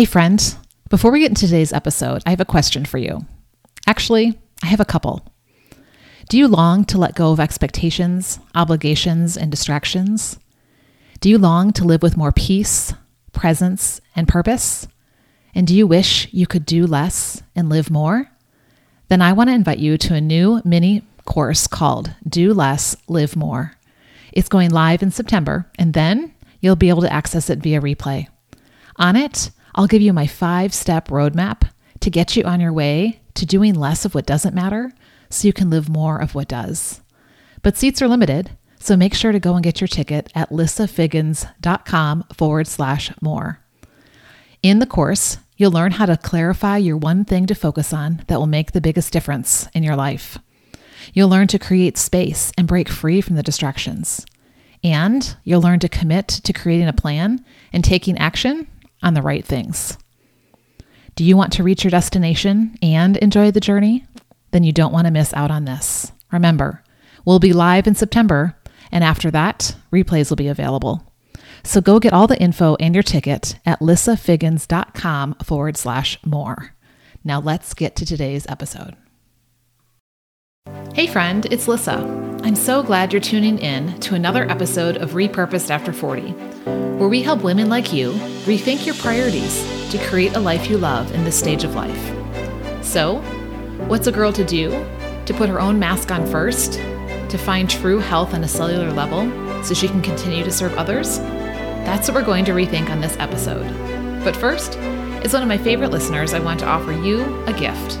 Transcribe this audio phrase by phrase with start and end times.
[0.00, 0.56] Hey, friend,
[0.88, 3.26] before we get into today's episode, I have a question for you.
[3.86, 5.28] Actually, I have a couple.
[6.30, 10.38] Do you long to let go of expectations, obligations, and distractions?
[11.20, 12.94] Do you long to live with more peace,
[13.32, 14.88] presence, and purpose?
[15.54, 18.30] And do you wish you could do less and live more?
[19.08, 23.36] Then I want to invite you to a new mini course called Do Less, Live
[23.36, 23.74] More.
[24.32, 28.28] It's going live in September, and then you'll be able to access it via replay.
[28.96, 31.70] On it, I'll give you my five step roadmap
[32.00, 34.92] to get you on your way to doing less of what doesn't matter
[35.28, 37.00] so you can live more of what does.
[37.62, 42.24] But seats are limited, so make sure to go and get your ticket at lissafiggins.com
[42.34, 43.60] forward slash more.
[44.62, 48.38] In the course, you'll learn how to clarify your one thing to focus on that
[48.38, 50.38] will make the biggest difference in your life.
[51.12, 54.24] You'll learn to create space and break free from the distractions.
[54.82, 58.66] And you'll learn to commit to creating a plan and taking action
[59.02, 59.96] on the right things.
[61.14, 64.06] Do you want to reach your destination and enjoy the journey?
[64.52, 66.12] Then you don't want to miss out on this.
[66.32, 66.82] Remember,
[67.24, 68.56] we'll be live in September,
[68.90, 71.12] and after that, replays will be available.
[71.62, 76.74] So go get all the info and your ticket at lissafiggins.com forward slash more.
[77.22, 78.96] Now let's get to today's episode.
[80.94, 81.98] Hey, friend, it's Lissa.
[82.42, 87.22] I'm so glad you're tuning in to another episode of Repurposed After 40, where we
[87.22, 88.12] help women like you
[88.44, 92.84] rethink your priorities to create a life you love in this stage of life.
[92.84, 93.18] So,
[93.86, 94.70] what's a girl to do?
[95.26, 96.74] To put her own mask on first?
[96.74, 99.30] To find true health on a cellular level
[99.64, 101.18] so she can continue to serve others?
[101.86, 103.68] That's what we're going to rethink on this episode.
[104.24, 104.76] But first,
[105.24, 107.98] as one of my favorite listeners, I want to offer you a gift.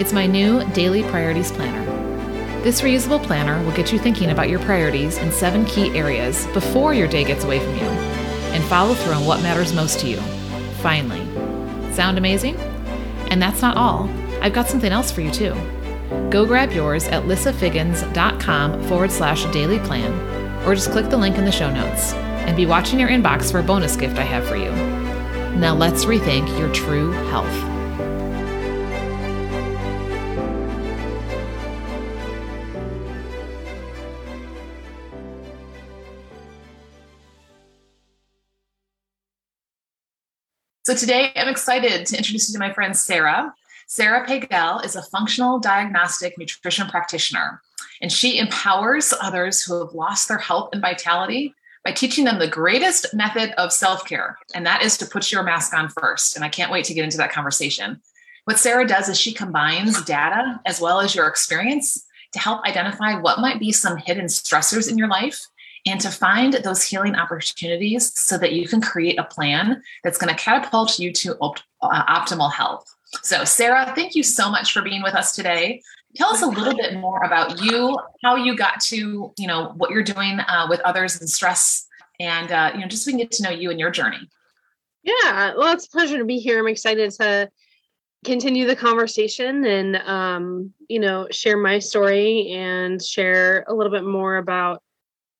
[0.00, 1.83] It's my new Daily Priorities Planner.
[2.64, 6.94] This reusable planner will get you thinking about your priorities in seven key areas before
[6.94, 7.84] your day gets away from you
[8.54, 10.16] and follow through on what matters most to you.
[10.80, 11.20] Finally.
[11.92, 12.56] Sound amazing?
[13.28, 14.08] And that's not all.
[14.40, 15.54] I've got something else for you too.
[16.30, 21.44] Go grab yours at lissafiggins.com forward slash daily plan or just click the link in
[21.44, 24.56] the show notes and be watching your inbox for a bonus gift I have for
[24.56, 24.70] you.
[25.60, 27.73] Now let's rethink your true health.
[40.84, 43.54] So today I'm excited to introduce you to my friend Sarah.
[43.86, 47.62] Sarah Pagel is a functional diagnostic nutrition practitioner,
[48.02, 51.54] and she empowers others who have lost their health and vitality
[51.86, 55.42] by teaching them the greatest method of self care, and that is to put your
[55.42, 56.36] mask on first.
[56.36, 58.02] And I can't wait to get into that conversation.
[58.44, 63.18] What Sarah does is she combines data as well as your experience to help identify
[63.18, 65.46] what might be some hidden stressors in your life
[65.86, 70.34] and to find those healing opportunities so that you can create a plan that's going
[70.34, 72.86] to catapult you to op- uh, optimal health.
[73.22, 75.82] So, Sarah, thank you so much for being with us today.
[76.16, 79.90] Tell us a little bit more about you, how you got to, you know, what
[79.90, 81.86] you're doing uh, with others and stress,
[82.20, 84.28] and uh, you know, just so we can get to know you and your journey.
[85.02, 86.60] Yeah, well, it's a pleasure to be here.
[86.60, 87.50] I'm excited to
[88.24, 94.04] continue the conversation and, um, you know, share my story and share a little bit
[94.04, 94.82] more about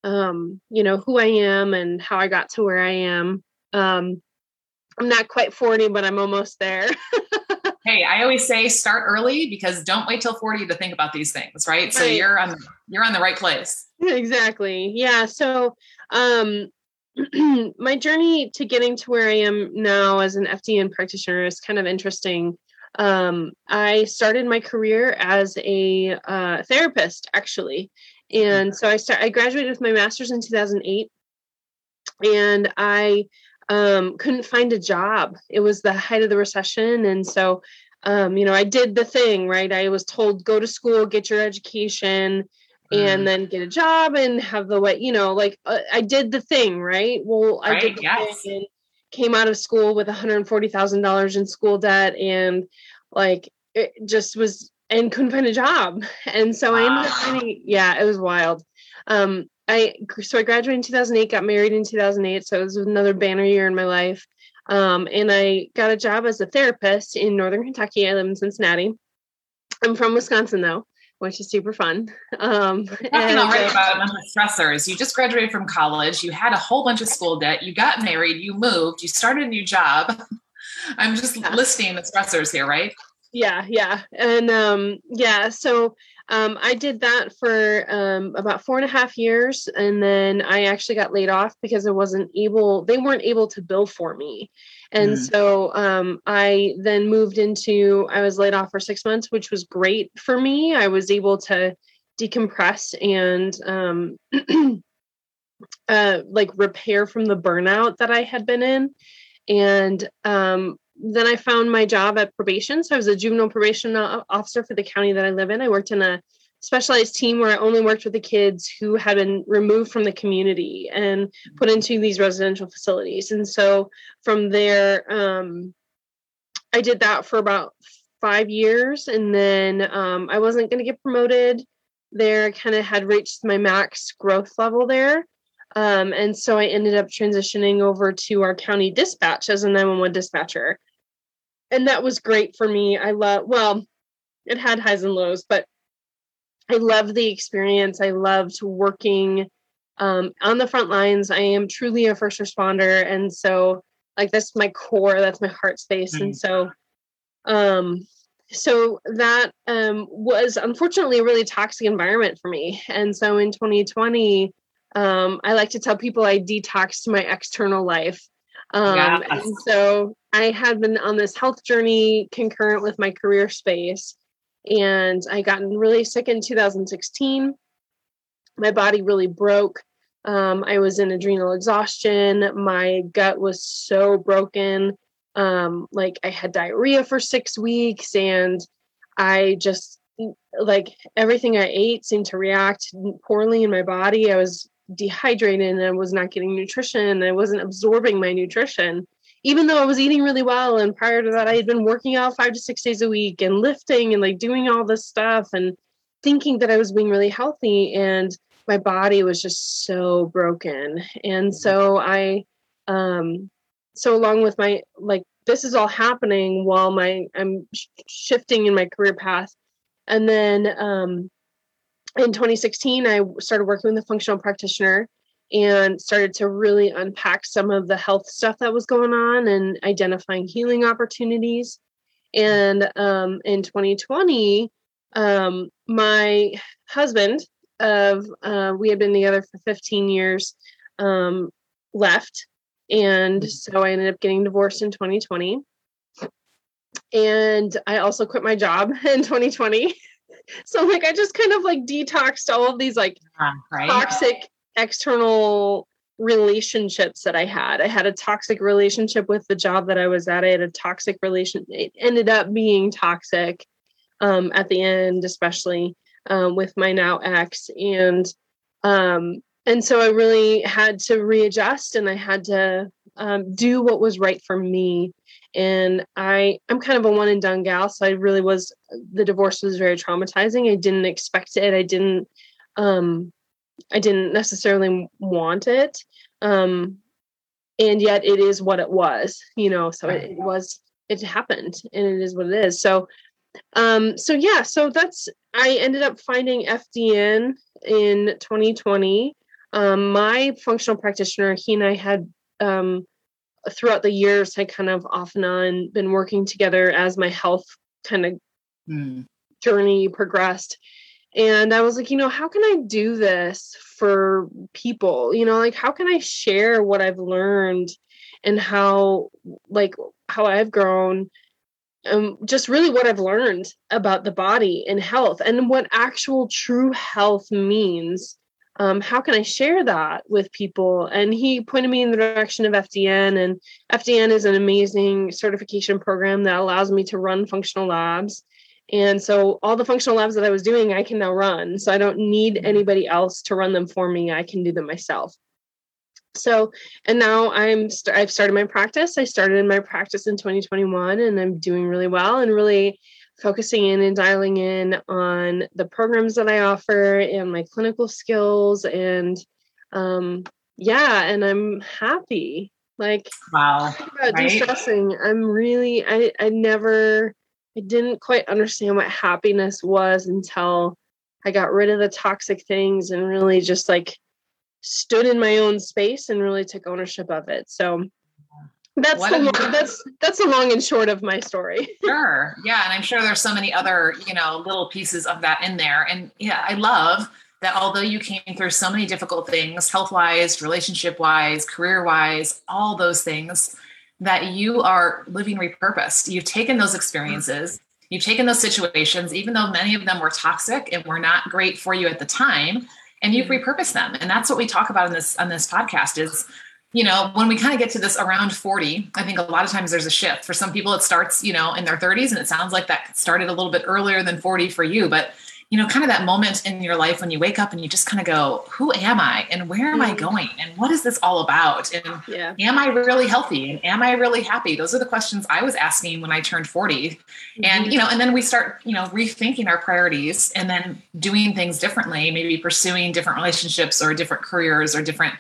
[0.04, 3.42] um, you know, who I am and how I got to where I am.
[3.72, 4.22] Um,
[5.00, 6.88] I'm not quite 40, but I'm almost there.
[7.84, 11.32] hey, I always say start early because don't wait till 40 to think about these
[11.32, 11.84] things, right?
[11.84, 11.94] right.
[11.94, 12.56] So you're on
[12.86, 13.86] you're on the right place.
[14.00, 14.92] Exactly.
[14.94, 15.26] Yeah.
[15.26, 15.74] So
[16.10, 16.68] um
[17.78, 21.78] my journey to getting to where I am now as an FDN practitioner is kind
[21.78, 22.58] of interesting.
[22.96, 27.90] Um, I started my career as a uh, therapist, actually,
[28.32, 31.10] and so I start I graduated with my master's in 2008
[32.24, 33.26] and I
[33.68, 35.36] um, couldn't find a job.
[35.48, 37.62] It was the height of the recession and so
[38.04, 39.72] um, you know, I did the thing, right?
[39.72, 42.48] I was told go to school, get your education
[42.92, 43.24] and mm.
[43.24, 46.40] then get a job and have the way, you know, like uh, I did the
[46.40, 47.20] thing, right?
[47.24, 48.42] Well, right, I did the yes.
[48.42, 48.66] thing and
[49.10, 52.64] came out of school with $140,000 in school debt and
[53.10, 56.04] like it just was and couldn't find a job.
[56.26, 56.78] And so wow.
[56.78, 58.62] I ended up finding, yeah, it was wild.
[59.06, 63.14] Um, I so I graduated in 2008, got married in 2008, so it was another
[63.14, 64.26] banner year in my life.
[64.66, 68.08] Um, and I got a job as a therapist in Northern Kentucky.
[68.08, 68.94] I live in Cincinnati.
[69.82, 70.86] I'm from Wisconsin though,
[71.18, 72.12] which is super fun.
[72.38, 74.88] Um, Talking already uh, about a bunch of stressors.
[74.88, 76.22] You just graduated from college.
[76.22, 77.62] You had a whole bunch of school debt.
[77.62, 78.42] You got married.
[78.42, 79.02] You moved.
[79.02, 80.20] You started a new job.
[80.98, 81.54] I'm just yeah.
[81.54, 82.94] listing the stressors here, right?
[83.34, 85.94] Yeah yeah and um yeah so
[86.30, 90.64] um, I did that for um, about four and a half years, and then I
[90.64, 92.84] actually got laid off because I wasn't able.
[92.84, 94.50] They weren't able to bill for me,
[94.90, 95.30] and mm.
[95.30, 98.08] so um, I then moved into.
[98.10, 100.74] I was laid off for six months, which was great for me.
[100.74, 101.76] I was able to
[102.18, 104.16] decompress and um,
[105.88, 108.94] uh, like repair from the burnout that I had been in,
[109.46, 112.84] and um, then I found my job at probation.
[112.84, 115.60] So I was a juvenile probation officer for the county that I live in.
[115.60, 116.22] I worked in a
[116.60, 120.12] specialized team where I only worked with the kids who had been removed from the
[120.12, 123.30] community and put into these residential facilities.
[123.32, 123.90] And so
[124.22, 125.74] from there, um,
[126.72, 127.74] I did that for about
[128.20, 129.08] five years.
[129.08, 131.62] And then um, I wasn't going to get promoted
[132.10, 135.26] there, kind of had reached my max growth level there.
[135.76, 140.12] Um, and so I ended up transitioning over to our county dispatch as a 911
[140.12, 140.78] dispatcher.
[141.70, 142.96] And that was great for me.
[142.96, 143.84] I love, well,
[144.46, 145.66] it had highs and lows, but
[146.70, 148.00] I loved the experience.
[148.00, 149.48] I loved working
[149.98, 151.30] um, on the front lines.
[151.30, 153.04] I am truly a first responder.
[153.04, 153.82] And so,
[154.16, 156.14] like, that's my core, that's my heart space.
[156.14, 156.24] Mm-hmm.
[156.24, 156.70] And so,
[157.46, 158.06] um,
[158.50, 162.82] so that um, was unfortunately a really toxic environment for me.
[162.88, 164.52] And so in 2020,
[164.94, 168.26] um, I like to tell people I detoxed my external life.
[168.72, 169.44] Um, yes.
[169.44, 174.16] And so I had been on this health journey concurrent with my career space.
[174.68, 177.54] And I got really sick in 2016.
[178.56, 179.82] My body really broke.
[180.24, 182.50] Um, I was in adrenal exhaustion.
[182.54, 184.96] My gut was so broken.
[185.34, 188.60] Um, like I had diarrhea for six weeks and
[189.18, 190.00] I just
[190.58, 192.94] like everything I ate seemed to react
[193.26, 194.32] poorly in my body.
[194.32, 197.22] I was dehydrated and I was not getting nutrition.
[197.22, 199.06] I wasn't absorbing my nutrition,
[199.42, 200.78] even though I was eating really well.
[200.78, 203.40] And prior to that, I had been working out five to six days a week
[203.40, 205.76] and lifting and like doing all this stuff and
[206.22, 207.94] thinking that I was being really healthy.
[207.94, 208.36] And
[208.66, 211.02] my body was just so broken.
[211.22, 212.44] And so I,
[212.88, 213.50] um,
[213.94, 218.74] so along with my like this is all happening while my I'm sh- shifting in
[218.74, 219.54] my career path.
[220.06, 221.30] And then um
[222.16, 225.08] in 2016, I started working with a functional practitioner
[225.52, 229.78] and started to really unpack some of the health stuff that was going on and
[229.84, 231.78] identifying healing opportunities.
[232.34, 234.70] And um, in 2020,
[235.14, 236.52] um, my
[236.88, 237.40] husband
[237.80, 240.54] of uh, we had been together for 15 years
[240.98, 241.50] um,
[241.92, 242.46] left,
[242.90, 245.60] and so I ended up getting divorced in 2020.
[247.12, 249.94] And I also quit my job in 2020
[250.64, 253.18] so like I just kind of like detoxed all of these like
[253.72, 253.88] right.
[253.88, 255.86] toxic external
[256.18, 257.80] relationships that I had.
[257.80, 260.44] I had a toxic relationship with the job that I was at.
[260.44, 261.66] I had a toxic relation.
[261.68, 263.66] It ended up being toxic
[264.20, 265.96] um, at the end, especially
[266.30, 268.26] um, with my now ex, and
[268.82, 274.00] um, and so I really had to readjust, and I had to um, do what
[274.00, 275.12] was right for me.
[275.54, 278.72] And i i'm kind of a one and done gal so i really was
[279.12, 280.70] the divorce was very traumatizing.
[280.70, 281.74] I didn't expect it.
[281.74, 282.28] I didn't
[282.76, 283.32] um
[283.92, 285.98] i didn't necessarily want it
[286.42, 286.98] um
[287.78, 291.74] and yet it is what it was you know so it, it was it happened
[291.92, 292.80] and it is what it is.
[292.80, 293.08] So
[293.74, 297.52] um so yeah so that's i ended up finding fdn
[297.86, 299.36] in 2020
[299.72, 302.28] um my functional practitioner he and i had
[302.60, 303.06] um
[303.70, 307.64] throughout the years, I kind of off and on been working together as my health
[308.04, 308.38] kind of
[308.88, 309.26] mm.
[309.62, 310.78] journey progressed.
[311.34, 315.34] And I was like, you know, how can I do this for people?
[315.34, 317.88] You know, like how can I share what I've learned
[318.44, 319.30] and how,
[319.68, 319.94] like,
[320.28, 321.30] how I've grown
[322.06, 326.92] um, just really what I've learned about the body and health and what actual true
[326.92, 328.36] health means
[328.76, 331.06] um, how can I share that with people?
[331.06, 333.42] And he pointed me in the direction of FDN.
[333.42, 333.60] And
[333.92, 338.44] FDN is an amazing certification program that allows me to run functional labs.
[338.92, 341.78] And so all the functional labs that I was doing, I can now run.
[341.78, 342.66] So I don't need mm-hmm.
[342.66, 344.32] anybody else to run them for me.
[344.32, 345.34] I can do them myself.
[346.36, 346.72] So,
[347.04, 349.16] and now I'm st- I've started my practice.
[349.16, 352.98] I started in my practice in 2021 and I'm doing really well and really
[353.40, 358.84] focusing in and dialing in on the programs that I offer and my clinical skills
[358.84, 359.36] and
[359.92, 360.44] um
[360.76, 364.36] yeah and I'm happy like wow about right?
[364.36, 367.34] de-stressing I'm really I I never
[367.76, 370.96] I didn't quite understand what happiness was until
[371.44, 374.16] I got rid of the toxic things and really just like
[374.80, 378.04] stood in my own space and really took ownership of it so
[378.96, 381.88] that's what the long, that's that's the long and short of my story.
[382.04, 382.56] sure.
[382.64, 382.82] Yeah.
[382.84, 386.06] And I'm sure there's so many other, you know, little pieces of that in there.
[386.08, 387.28] And yeah, I love
[387.60, 392.60] that although you came through so many difficult things, health wise, relationship wise, career wise,
[392.68, 393.74] all those things,
[394.20, 396.30] that you are living repurposed.
[396.30, 400.90] You've taken those experiences, you've taken those situations, even though many of them were toxic
[400.92, 402.86] and were not great for you at the time,
[403.22, 403.68] and you've mm-hmm.
[403.68, 404.14] repurposed them.
[404.20, 406.46] And that's what we talk about in this on this podcast is
[406.94, 409.64] you know, when we kind of get to this around 40, I think a lot
[409.64, 410.44] of times there's a shift.
[410.44, 413.18] For some people, it starts, you know, in their 30s, and it sounds like that
[413.18, 415.08] started a little bit earlier than 40 for you.
[415.08, 415.32] But,
[415.70, 417.88] you know, kind of that moment in your life when you wake up and you
[417.88, 420.12] just kind of go, who am I and where am mm-hmm.
[420.12, 421.92] I going and what is this all about?
[421.92, 422.54] And yeah.
[422.60, 424.76] am I really healthy and am I really happy?
[424.76, 427.10] Those are the questions I was asking when I turned 40.
[427.10, 427.64] Mm-hmm.
[427.64, 431.56] And, you know, and then we start, you know, rethinking our priorities and then doing
[431.56, 435.34] things differently, maybe pursuing different relationships or different careers or different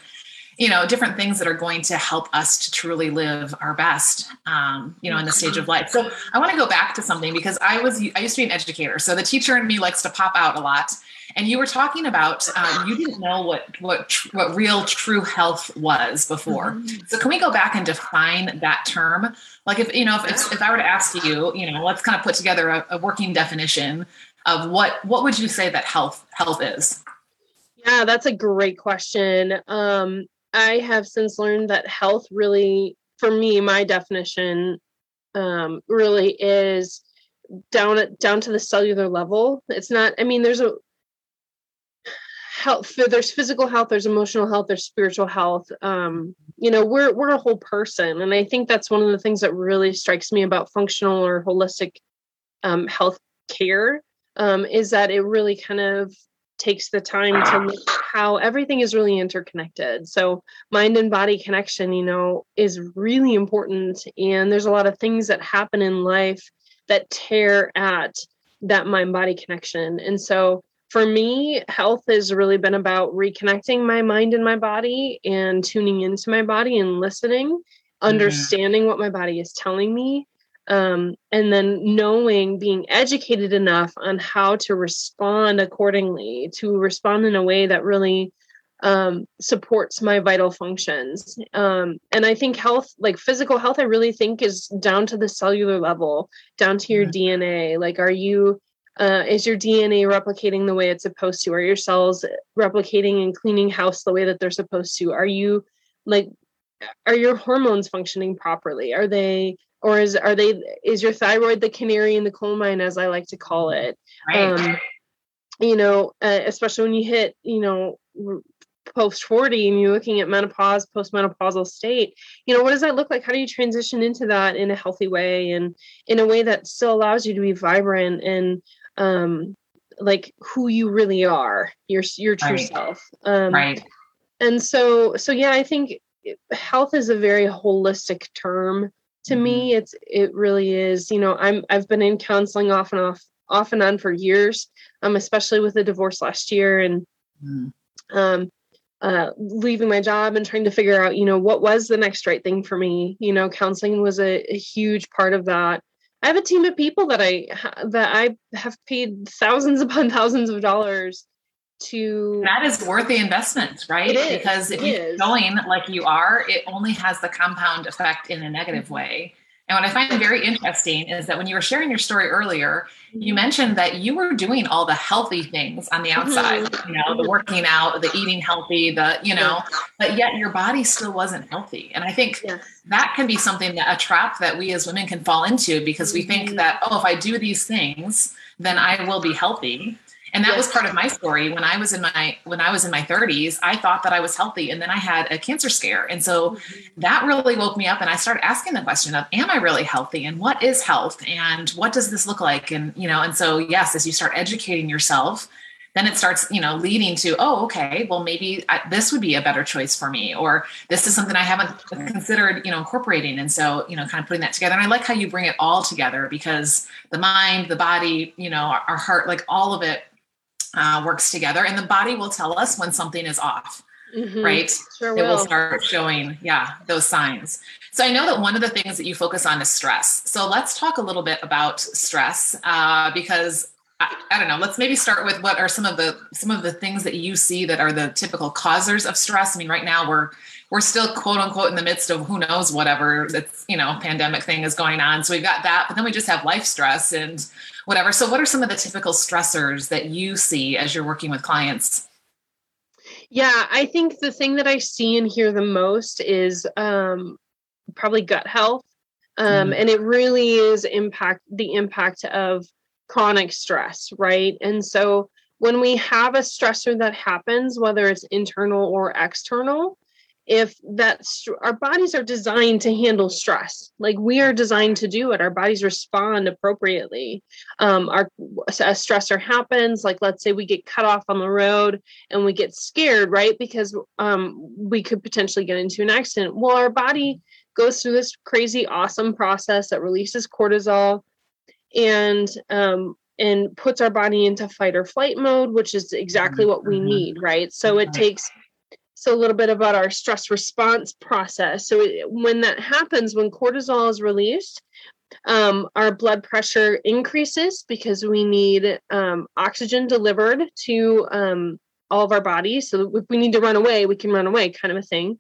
[0.58, 4.28] you know different things that are going to help us to truly live our best
[4.46, 5.88] um, you know in the stage of life.
[5.90, 8.44] So i want to go back to something because i was i used to be
[8.44, 8.98] an educator.
[8.98, 10.92] So the teacher in me likes to pop out a lot.
[11.36, 15.76] And you were talking about um, you didn't know what what what real true health
[15.76, 16.72] was before.
[16.72, 17.06] Mm-hmm.
[17.06, 19.34] so can we go back and define that term?
[19.66, 22.02] Like if you know if, if, if i were to ask you you know let's
[22.02, 24.06] kind of put together a, a working definition
[24.46, 27.02] of what what would you say that health health is?
[27.86, 29.54] Yeah, that's a great question.
[29.66, 34.78] Um, I have since learned that health really, for me, my definition
[35.34, 37.02] um, really is
[37.70, 39.62] down down to the cellular level.
[39.68, 40.14] It's not.
[40.18, 40.72] I mean, there's a
[42.54, 42.94] health.
[42.96, 43.88] There's physical health.
[43.88, 44.66] There's emotional health.
[44.68, 45.66] There's spiritual health.
[45.82, 49.18] Um, you know, we're we're a whole person, and I think that's one of the
[49.18, 51.96] things that really strikes me about functional or holistic
[52.62, 53.18] um, health
[53.48, 54.02] care
[54.36, 56.14] um, is that it really kind of
[56.64, 60.08] takes the time to look how everything is really interconnected.
[60.08, 64.02] So mind and body connection, you know, is really important.
[64.16, 66.42] And there's a lot of things that happen in life
[66.88, 68.16] that tear at
[68.62, 70.00] that mind body connection.
[70.00, 75.20] And so for me, health has really been about reconnecting my mind and my body
[75.24, 78.08] and tuning into my body and listening, mm-hmm.
[78.08, 80.26] understanding what my body is telling me
[80.68, 87.36] um, and then knowing being educated enough on how to respond accordingly to respond in
[87.36, 88.32] a way that really
[88.82, 91.38] um, supports my vital functions.
[91.52, 95.28] Um, and i think health like physical health i really think is down to the
[95.28, 96.28] cellular level
[96.58, 97.42] down to your mm-hmm.
[97.42, 98.60] dna like are you
[98.98, 101.52] uh, is your dna replicating the way it's supposed to?
[101.52, 102.24] Are your cells
[102.56, 105.12] replicating and cleaning house the way that they're supposed to?
[105.12, 105.64] Are you
[106.06, 106.28] like
[107.06, 108.94] are your hormones functioning properly?
[108.94, 112.80] Are they or is are they is your thyroid the canary in the coal mine
[112.80, 114.38] as i like to call it right.
[114.38, 114.76] um
[115.60, 117.98] you know uh, especially when you hit you know
[118.94, 122.14] post 40 and you're looking at menopause postmenopausal state
[122.46, 124.76] you know what does that look like how do you transition into that in a
[124.76, 125.76] healthy way and
[126.06, 128.62] in a way that still allows you to be vibrant and
[128.96, 129.56] um
[130.00, 132.68] like who you really are your your true right.
[132.68, 133.82] self um right
[134.40, 136.00] and so so yeah i think
[136.50, 138.90] health is a very holistic term
[139.24, 139.42] to mm-hmm.
[139.42, 143.22] me it's it really is you know i'm i've been in counseling off and off
[143.48, 144.68] off and on for years
[145.02, 147.06] um especially with the divorce last year and
[147.44, 147.72] mm.
[148.12, 148.50] um
[149.00, 152.26] uh leaving my job and trying to figure out you know what was the next
[152.26, 155.82] right thing for me you know counseling was a, a huge part of that
[156.22, 157.46] i have a team of people that i
[157.84, 161.26] that i have paid thousands upon thousands of dollars
[161.78, 164.16] to that is worth the investment right?
[164.38, 168.50] Because if you're going like you are it only has the compound effect in a
[168.50, 168.94] negative mm-hmm.
[168.94, 169.34] way.
[169.66, 172.86] And what i find very interesting is that when you were sharing your story earlier
[173.12, 173.42] you mm-hmm.
[173.42, 176.92] mentioned that you were doing all the healthy things on the outside mm-hmm.
[176.92, 179.62] you know the working out the eating healthy the you know
[179.98, 181.90] but yet your body still wasn't healthy.
[181.94, 182.44] And i think
[182.86, 186.12] that can be something that a trap that we as women can fall into because
[186.12, 189.98] we think that oh if i do these things then i will be healthy
[190.34, 190.56] and that yes.
[190.58, 191.50] was part of my story.
[191.50, 194.20] When i was in my when i was in my 30s i thought that i
[194.20, 196.04] was healthy and then i had a cancer scare.
[196.10, 197.00] And so mm-hmm.
[197.00, 199.84] that really woke me up and i started asking the question of am i really
[199.84, 202.70] healthy and what is health and what does this look like?
[202.70, 205.48] And you know and so yes as you start educating yourself
[205.94, 209.36] then it starts you know leading to oh okay well maybe I, this would be
[209.36, 213.38] a better choice for me or this is something i haven't considered you know incorporating.
[213.38, 214.74] And so you know kind of putting that together.
[214.74, 218.50] And i like how you bring it all together because the mind the body you
[218.50, 220.02] know our, our heart like all of it
[220.76, 223.82] uh, works together and the body will tell us when something is off
[224.14, 224.44] mm-hmm.
[224.44, 224.70] right?
[224.98, 225.36] Sure it will.
[225.36, 225.38] will.
[225.38, 227.60] start showing yeah those signs.
[227.92, 230.22] So i know that one of the things that you focus on is stress.
[230.30, 233.68] So let's talk a little bit about stress uh, because
[234.00, 236.62] I, I, don't know let's maybe start with what are some of the some of
[236.62, 239.56] the things that you see that are the typical causers of stress.
[239.56, 240.30] I mean right now we're
[240.70, 244.42] we're still quote unquote in the midst of who knows whatever that's you know pandemic
[244.42, 245.24] thing is going on.
[245.24, 247.44] So we've got that but then we just have life stress and
[247.84, 248.12] whatever.
[248.12, 251.42] So what are some of the typical stressors that you see as you're working with
[251.42, 252.08] clients?
[253.30, 257.36] Yeah i think the thing that i see and hear the most is um,
[257.94, 258.84] probably gut health
[259.36, 259.80] um, mm.
[259.80, 262.64] and it really is impact the impact of
[263.08, 264.56] chronic stress right?
[264.60, 269.98] And so when we have a stressor that happens whether it's internal or external
[270.46, 273.92] if that's our bodies are designed to handle stress.
[273.98, 275.40] Like we are designed to do it.
[275.40, 277.42] Our bodies respond appropriately.
[277.78, 282.02] Um our a stressor happens like let's say we get cut off on the road
[282.30, 283.56] and we get scared right?
[283.58, 286.54] Because um we could potentially get into an accident.
[286.54, 287.40] Well our body
[287.74, 291.22] goes through this crazy awesome process that releases cortisol
[291.96, 296.86] and um and puts our body into fight or flight mode which is exactly what
[296.86, 297.06] we mm-hmm.
[297.06, 297.72] need right?
[297.72, 298.52] So it takes so
[299.32, 301.88] a little bit about our stress response process.
[301.88, 304.82] So it, when that happens when cortisol is released
[305.46, 312.32] um, our blood pressure increases because we need um, oxygen delivered to um, all of
[312.32, 312.90] our bodies.
[312.90, 315.38] So if we need to run away we can run away kind of a thing.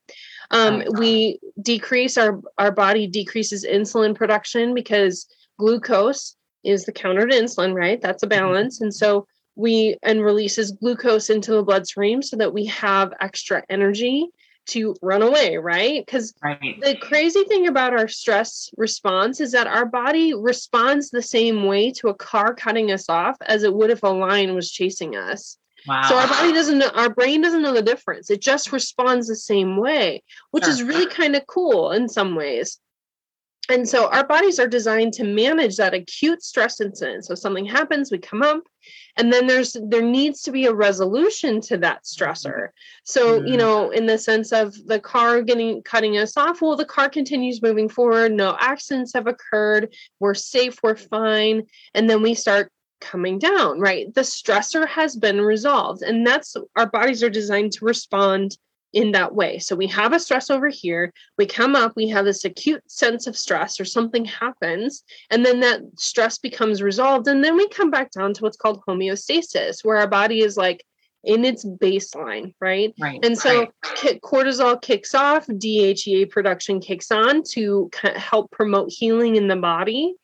[0.50, 5.26] Um, we decrease our our body decreases insulin production because
[5.58, 8.00] glucose is the counter to insulin right?
[8.00, 8.40] That's a mm-hmm.
[8.40, 8.80] balance.
[8.80, 9.26] And so
[9.56, 14.28] we and releases glucose into the bloodstream so that we have extra energy
[14.66, 16.04] to run away, right?
[16.04, 16.80] Because right.
[16.80, 21.92] the crazy thing about our stress response is that our body responds the same way
[21.92, 25.58] to a car cutting us off as it would if a lion was chasing us.
[25.86, 26.02] Wow.
[26.08, 28.30] So our body doesn't know, our brain doesn't know the difference.
[28.30, 30.72] It just responds the same way, which sure.
[30.72, 32.78] is really kind of cool in some ways
[33.70, 37.24] and so our bodies are designed to manage that acute stress incident.
[37.24, 38.62] So something happens we come up
[39.16, 42.68] and then there's there needs to be a resolution to that stressor.
[43.04, 43.48] So mm.
[43.48, 47.08] you know in the sense of the car getting cutting us off well the car
[47.08, 51.62] continues moving forward no accidents have occurred we're safe we're fine
[51.94, 54.12] and then we start coming down right?
[54.14, 58.56] The stressor has been resolved and that's our bodies are designed to respond
[58.94, 59.58] in that way.
[59.58, 63.26] So we have a stress over here, we come up, we have this acute sense
[63.26, 67.26] of stress or something happens, and then that stress becomes resolved.
[67.28, 70.84] And then we come back down to what's called homeostasis, where our body is like
[71.24, 72.94] in its baseline, right?
[73.00, 73.22] Right.
[73.24, 74.20] And so right.
[74.22, 80.14] cortisol kicks off, DHEA production kicks on to help promote healing in the body.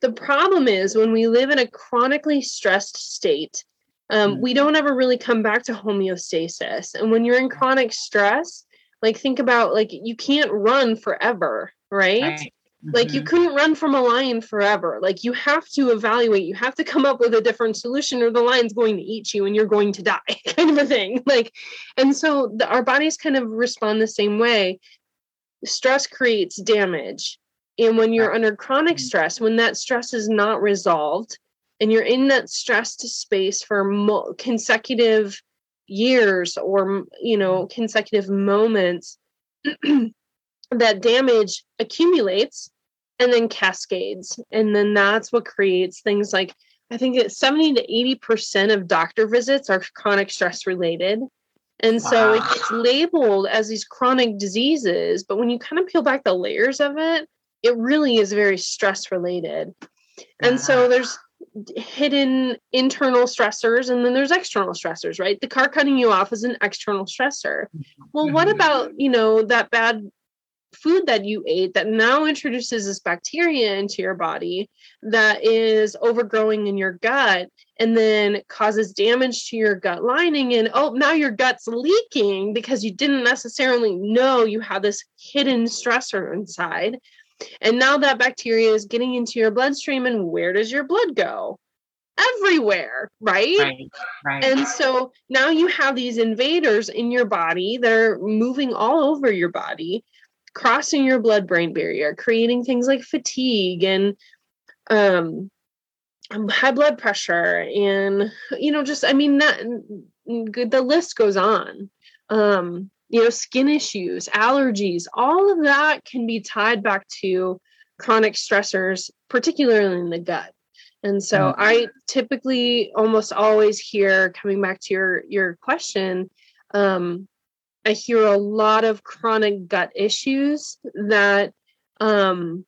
[0.00, 3.64] The problem is when we live in a chronically stressed state,
[4.10, 4.40] um, mm-hmm.
[4.40, 6.94] we don't ever really come back to homeostasis.
[6.94, 8.64] And when you're in chronic stress,
[9.02, 12.22] like think about like you can't run forever, right?
[12.22, 12.52] right.
[12.84, 12.90] Mm-hmm.
[12.94, 13.28] Like you mm-hmm.
[13.28, 14.98] couldn't run from a lion forever.
[15.02, 18.30] Like you have to evaluate, you have to come up with a different solution or
[18.30, 21.22] the lion's going to eat you and you're going to die, kind of a thing.
[21.26, 21.52] Like,
[21.96, 24.80] and so the, our bodies kind of respond the same way.
[25.64, 27.38] Stress creates damage.
[27.80, 29.04] And when you're under chronic mm-hmm.
[29.04, 31.38] stress, when that stress is not resolved,
[31.80, 35.40] and you're in that stressed space for mo- consecutive
[35.86, 37.74] years or you know mm-hmm.
[37.74, 39.18] consecutive moments
[40.70, 42.70] that damage accumulates
[43.18, 46.54] and then cascades and then that's what creates things like
[46.90, 51.20] i think that 70 to 80 percent of doctor visits are chronic stress related
[51.80, 52.10] and wow.
[52.10, 56.34] so it's labeled as these chronic diseases but when you kind of peel back the
[56.34, 57.26] layers of it
[57.62, 59.74] it really is very stress related
[60.40, 61.18] and so there's
[61.76, 65.40] hidden internal stressors and then there's external stressors right?
[65.40, 67.66] The car cutting you off is an external stressor.
[68.12, 68.54] Well what mm-hmm.
[68.54, 70.10] about you know that bad
[70.74, 74.68] food that you ate that now introduces this bacteria into your body
[75.02, 77.48] that is overgrowing in your gut
[77.80, 82.84] and then causes damage to your gut lining and oh now your gut's leaking because
[82.84, 86.98] you didn't necessarily know you had this hidden stressor inside
[87.60, 91.58] and now that bacteria is getting into your bloodstream, and where does your blood go?
[92.18, 93.58] Everywhere, right?
[93.58, 93.90] Right.
[94.24, 94.44] right.
[94.44, 99.30] And so now you have these invaders in your body that are moving all over
[99.30, 100.04] your body,
[100.54, 104.16] crossing your blood brain barrier, creating things like fatigue and
[104.90, 105.50] um,
[106.30, 109.60] high blood pressure and you know just i mean that
[110.26, 111.88] the list goes on
[112.28, 117.60] um you know, skin issues, allergies, all of that can be tied back to
[117.98, 120.52] chronic stressors, particularly in the gut.
[121.02, 121.60] And so mm-hmm.
[121.60, 126.28] I typically almost always hear coming back to your your question,
[126.74, 127.28] um,
[127.86, 131.52] I hear a lot of chronic gut issues that
[132.00, 132.66] um,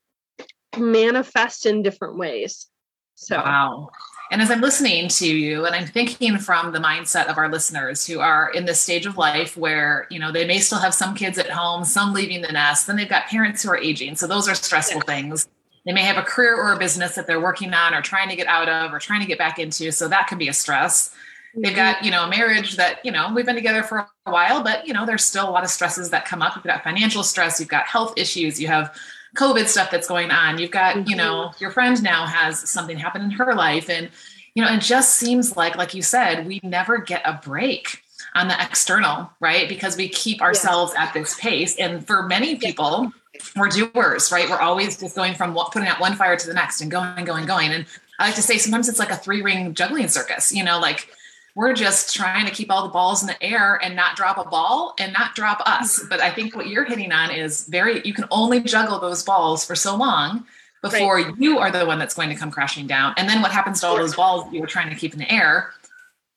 [0.78, 2.68] manifest in different ways.
[3.16, 3.90] So wow.
[4.30, 8.06] And as I'm listening to you and I'm thinking from the mindset of our listeners
[8.06, 11.16] who are in this stage of life where, you know, they may still have some
[11.16, 14.14] kids at home, some leaving the nest, then they've got parents who are aging.
[14.14, 15.48] So those are stressful things.
[15.84, 18.36] They may have a career or a business that they're working on or trying to
[18.36, 19.90] get out of or trying to get back into.
[19.90, 21.12] So that can be a stress.
[21.56, 22.04] They've got, mm-hmm.
[22.04, 24.94] you know, a marriage that, you know, we've been together for a while, but, you
[24.94, 26.54] know, there's still a lot of stresses that come up.
[26.54, 28.94] You've got financial stress, you've got health issues, you have
[29.36, 30.58] COVID stuff that's going on.
[30.58, 31.08] You've got, mm-hmm.
[31.08, 33.88] you know, your friend now has something happen in her life.
[33.88, 34.10] And,
[34.54, 38.02] you know, it just seems like, like you said, we never get a break
[38.34, 39.68] on the external, right?
[39.68, 41.76] Because we keep ourselves at this pace.
[41.76, 43.12] And for many people,
[43.56, 44.48] we're doers, right?
[44.48, 47.46] We're always just going from putting out one fire to the next and going, going,
[47.46, 47.72] going.
[47.72, 47.86] And
[48.18, 51.08] I like to say sometimes it's like a three ring juggling circus, you know, like
[51.54, 54.48] we're just trying to keep all the balls in the air and not drop a
[54.48, 55.98] ball and not drop us.
[55.98, 56.08] Mm-hmm.
[56.08, 59.64] But I think what you're hitting on is very, you can only juggle those balls
[59.64, 60.46] for so long
[60.82, 61.34] before right.
[61.38, 63.14] you are the one that's going to come crashing down.
[63.16, 65.32] And then what happens to all those balls you were trying to keep in the
[65.32, 65.70] air?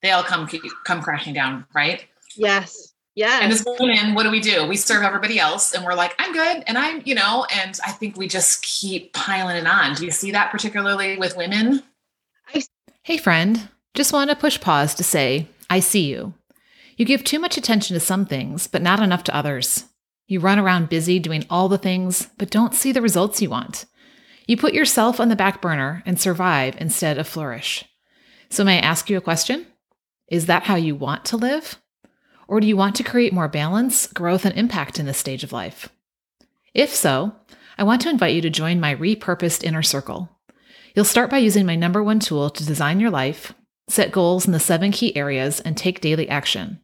[0.02, 0.50] They all come
[0.84, 2.06] come crashing down, right?
[2.36, 2.94] Yes.
[3.16, 3.40] Yeah.
[3.42, 4.66] And as women, what do we do?
[4.68, 6.64] We serve everybody else and we're like, I'm good.
[6.66, 9.94] And I'm, you know, and I think we just keep piling it on.
[9.94, 11.84] Do you see that particularly with women?
[13.04, 13.70] Hey, friend.
[13.94, 16.34] Just want to push pause to say, I see you.
[16.98, 19.86] You give too much attention to some things, but not enough to others.
[20.28, 23.86] You run around busy doing all the things, but don't see the results you want.
[24.48, 27.86] You put yourself on the back burner and survive instead of flourish.
[28.50, 29.68] So, may I ask you a question?
[30.28, 31.80] Is that how you want to live?
[32.48, 35.54] Or do you want to create more balance, growth, and impact in this stage of
[35.54, 35.90] life?
[36.74, 37.36] If so,
[37.78, 40.30] I want to invite you to join my repurposed inner circle.
[40.96, 43.54] You'll start by using my number one tool to design your life,
[43.94, 46.80] set goals in the seven key areas, and take daily action.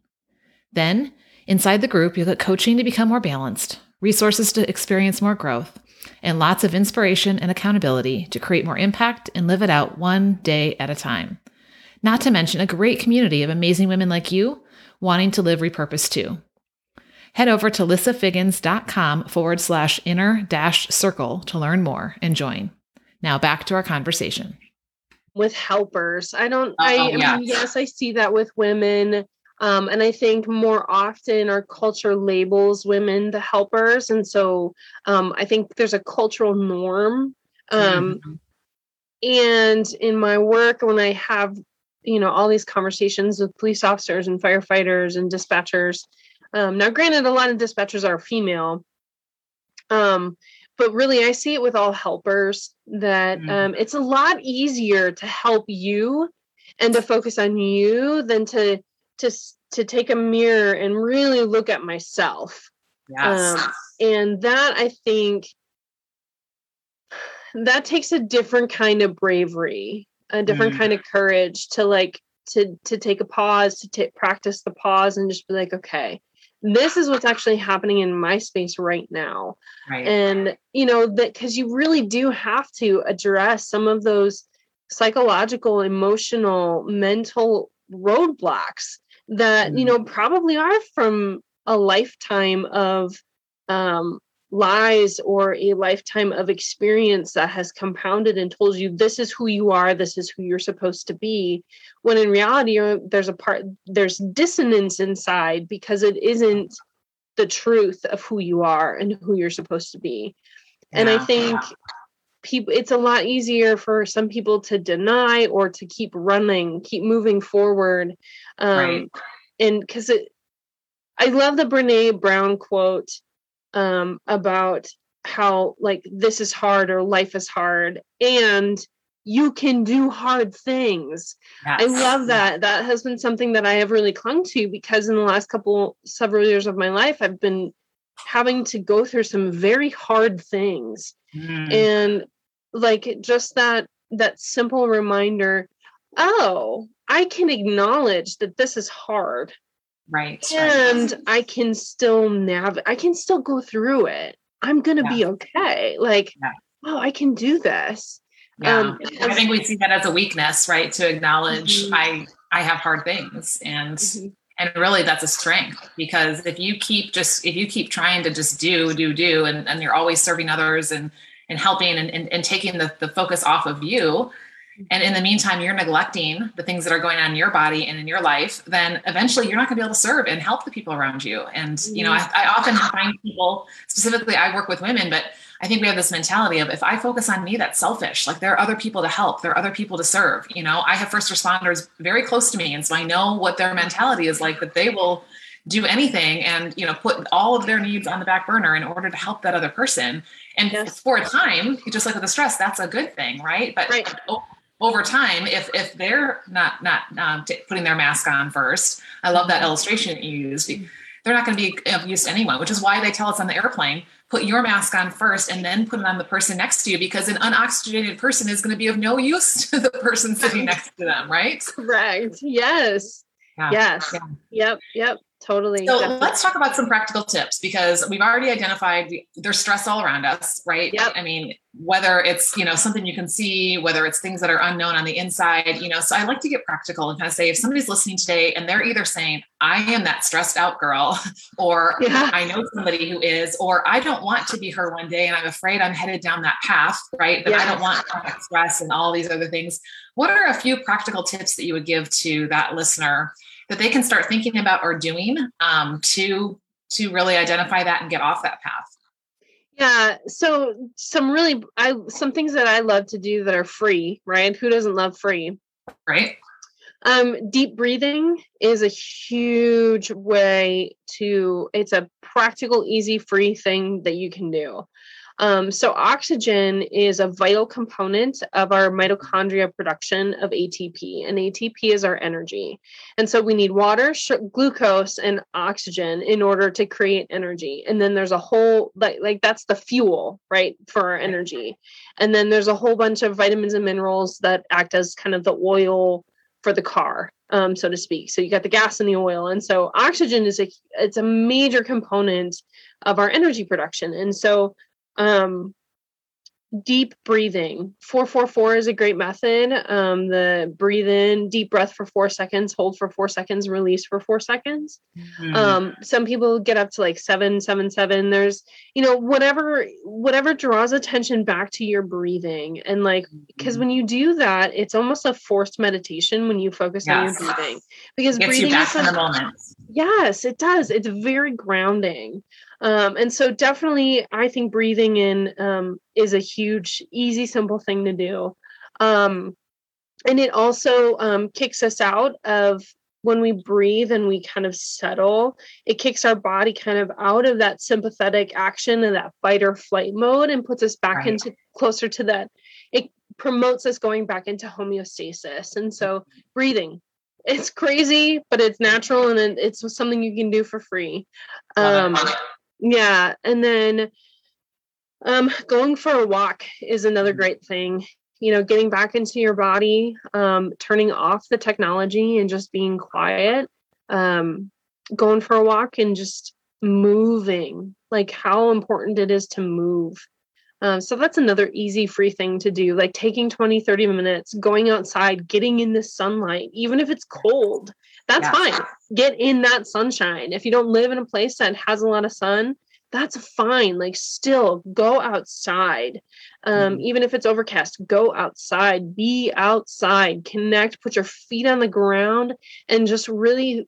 [0.72, 1.12] Then,
[1.48, 5.80] inside the group, you'll get coaching to become more balanced, resources to experience more growth,
[6.22, 10.36] and lots of inspiration and accountability to create more impact and live it out one
[10.44, 11.40] day at a time.
[12.02, 14.64] Not to mention a great community of amazing women like you
[15.02, 16.38] wanting to live repurposed too.
[17.34, 22.72] Head over to lissafiggins.com forward slash inner dash circle to learn more and join.
[23.22, 24.58] Now back to our conversation
[25.34, 26.34] with helpers.
[26.34, 27.34] I don't, I, oh, yeah.
[27.34, 29.26] I mean, yes, I see that with women.
[29.62, 34.10] Um, and I think more often our culture labels women the helpers.
[34.10, 34.74] And so
[35.06, 37.36] um, I think there's a cultural norm.
[37.72, 38.34] Um, mm-hmm.
[39.22, 41.58] And in my work, when I have,
[42.04, 46.08] you know, all these conversations with police officers and firefighters and dispatchers,
[46.54, 48.86] um, now granted, a lot of dispatchers are female.
[50.80, 53.50] But really i see it with all helpers that mm-hmm.
[53.50, 56.30] um, it's a lot easier to help you
[56.80, 58.82] and to focus on you than to
[59.20, 59.32] to
[59.72, 62.72] to take a mirror and really look at myself
[63.10, 63.62] yes.
[63.62, 65.48] Um, and that i think
[67.54, 70.82] that takes a different kind of bravery a different mm-hmm.
[70.82, 75.18] kind of courage to like to to take a pause to t- practice the pause
[75.18, 76.22] and just be like okay
[76.62, 79.56] this is what's actually happening in my space right now
[79.90, 80.06] right.
[80.06, 84.44] and you know that because you really do have to address some of those
[84.92, 88.98] psychological emotional mental roadblocks
[89.30, 89.80] that mm.
[89.80, 93.16] you know probably are from a lifetime of
[93.68, 94.20] um,
[94.52, 99.46] lies or a lifetime of experience that has compounded and told you this is who
[99.46, 101.64] you are this is who you're supposed to be
[102.02, 106.74] when in reality there's a part there's dissonance inside because it isn't
[107.38, 110.36] the truth of who you are and who you're supposed to be
[110.92, 111.02] yeah.
[111.02, 111.60] and i think
[112.42, 117.04] people it's a lot easier for some people to deny or to keep running keep
[117.04, 118.16] moving forward
[118.58, 119.10] um right.
[119.60, 120.30] and because it
[121.20, 123.12] i love the brene brown quote
[123.74, 124.88] um, about
[125.26, 128.80] how like this is hard or life is hard and
[129.26, 131.36] you can do hard things.
[131.66, 131.82] Yes.
[131.82, 132.62] I love that.
[132.62, 135.98] That has been something that I have really clung to because in the last couple
[136.06, 137.74] several years of my life I've been
[138.26, 141.16] having to go through some very hard things.
[141.36, 141.74] Mm.
[141.74, 142.26] And
[142.74, 145.68] like just that that simple reminder,
[146.18, 149.54] oh, I can acknowledge that this is hard
[150.10, 150.44] Right.
[150.52, 151.22] And right.
[151.28, 154.38] I can still navigate, I can still go through it.
[154.62, 155.16] I'm going to yeah.
[155.16, 155.98] be okay.
[156.00, 156.52] Like, yeah.
[156.86, 158.22] oh, I can do this.
[158.62, 158.80] Yeah.
[158.80, 160.92] Um, I think we see that as a weakness, right?
[160.94, 161.94] To acknowledge mm-hmm.
[161.94, 164.28] I I have hard things and mm-hmm.
[164.58, 168.32] and really that's a strength because if you keep just if you keep trying to
[168.32, 171.12] just do, do, do and, and you're always serving others and
[171.48, 174.30] and helping and, and, and taking the, the focus off of you,
[174.92, 177.86] and in the meantime you're neglecting the things that are going on in your body
[177.88, 180.42] and in your life then eventually you're not going to be able to serve and
[180.42, 184.54] help the people around you and you know I, I, often find people specifically i
[184.54, 185.26] work with women but
[185.62, 188.26] I think we have this mentality of if I focus on me, that's selfish.
[188.26, 190.48] Like there are other people to help, there are other people to serve.
[190.56, 192.74] You know, I have first responders very close to me.
[192.74, 195.26] And so I know what their mentality is like that they will
[195.68, 198.84] do anything and you know put all of their needs on the back burner in
[198.84, 200.24] order to help that other person
[200.58, 201.00] and yes.
[201.00, 204.16] for a time just like with the stress that's a good thing right but right.
[204.28, 204.42] over
[205.04, 209.48] time if if they're not not um, t- putting their mask on first i love
[209.48, 209.66] that mm-hmm.
[209.66, 210.72] illustration that you used
[211.24, 213.40] they're not going to be of use to anyone which is why they tell us
[213.40, 216.58] on the airplane put your mask on first and then put it on the person
[216.58, 219.80] next to you because an unoxygenated person is going to be of no use to
[219.80, 221.64] the person sitting next to them, right?
[221.66, 222.38] Correct.
[222.42, 223.24] Yes.
[223.58, 223.72] Yeah.
[223.72, 224.10] Yes.
[224.14, 224.20] Yeah.
[224.52, 224.80] Yep.
[224.96, 225.18] Yep.
[225.42, 225.88] Totally.
[225.88, 226.20] So definitely.
[226.20, 230.62] let's talk about some practical tips because we've already identified there's stress all around us,
[230.66, 230.94] right?
[230.94, 231.14] Yep.
[231.16, 234.60] I mean, whether it's, you know, something you can see, whether it's things that are
[234.62, 237.34] unknown on the inside, you know, so I like to get practical and kind of
[237.34, 241.18] say, if somebody's listening today and they're either saying, I am that stressed out girl,
[241.58, 242.30] or yeah.
[242.34, 245.38] I know somebody who is, or I don't want to be her one day and
[245.38, 247.46] I'm afraid I'm headed down that path, right?
[247.46, 248.06] But I don't want
[248.42, 249.80] stress and all these other things.
[250.16, 253.32] What are a few practical tips that you would give to that listener
[253.70, 256.60] that they can start thinking about or doing um, to
[256.92, 258.98] to really identify that and get off that path.
[259.78, 264.22] Yeah so some really i some things that i love to do that are free
[264.26, 265.58] right who doesn't love free?
[266.08, 266.36] Right.
[267.04, 274.16] Um, deep breathing is a huge way to it's a practical easy free thing that
[274.16, 274.84] you can do
[275.40, 281.76] um, so, oxygen is a vital component of our mitochondria production of ATP, and ATP
[281.84, 282.78] is our energy.
[283.18, 287.86] And so, we need water, sh- glucose, and oxygen in order to create energy.
[287.88, 291.78] And then there's a whole like like that's the fuel, right, for our energy.
[292.18, 295.46] And then there's a whole bunch of vitamins and minerals that act as kind of
[295.46, 296.26] the oil
[296.64, 298.30] for the car um, so to speak.
[298.30, 301.24] So you got the gas and the oil, and so oxygen is a it's a
[301.24, 302.62] major component
[303.04, 304.14] of our energy production.
[304.14, 304.76] And so
[305.18, 305.74] um,
[306.84, 307.96] deep breathing.
[308.02, 309.72] 444 is a great method.
[309.92, 314.20] Um, the breathe in deep breath for four seconds hold for four seconds release for
[314.20, 315.00] four seconds.
[315.18, 315.56] Mm-hmm.
[315.56, 318.30] um, some people get up to like seven seven seven.
[318.30, 322.82] There's you know whatever whatever draws attention back to your breathing.
[322.82, 323.80] And like because mm-hmm.
[323.80, 327.40] when you do that it's almost a forced meditation when you focus yes.
[327.40, 327.80] on your breathing.
[328.16, 329.56] Because breathing is moment.
[329.90, 330.92] Yes it does.
[330.92, 332.44] It's very grounding
[332.82, 338.06] um, and so definitely I think breathing in um, is a huge, easy, simple thing
[338.06, 338.56] to do.
[339.00, 339.56] Um,
[340.28, 342.84] and it also um, kicks us out of
[343.22, 347.46] when we breathe and we kind of settle, it kicks our body kind of out
[347.46, 351.28] of that sympathetic action and that fight or flight mode and puts us back right.
[351.28, 352.50] into closer to that.
[352.94, 355.76] It promotes us going back into homeostasis.
[355.76, 357.02] And so breathing,
[357.46, 361.28] it's crazy, but it's natural and it's something you can do for free.
[361.76, 362.16] Um,
[362.80, 363.36] yeah.
[363.44, 364.12] And then
[365.26, 367.40] um, going for a walk is another mm-hmm.
[367.40, 368.06] great thing.
[368.40, 372.98] You know, getting back into your body, um, turning off the technology and just being
[372.98, 373.70] quiet,
[374.08, 374.72] um,
[375.14, 380.18] going for a walk and just moving, like how important it is to move.
[380.82, 384.90] Um, so that's another easy, free thing to do, like taking 20, 30 minutes, going
[384.90, 387.94] outside, getting in the sunlight, even if it's cold,
[388.30, 388.80] that's fine.
[389.14, 390.54] Get in that sunshine.
[390.54, 392.76] If you don't live in a place that has a lot of sun,
[393.12, 393.98] that's fine.
[393.98, 396.22] Like, still go outside.
[396.64, 397.02] Um, mm-hmm.
[397.02, 402.54] Even if it's overcast, go outside, be outside, connect, put your feet on the ground,
[402.88, 403.88] and just really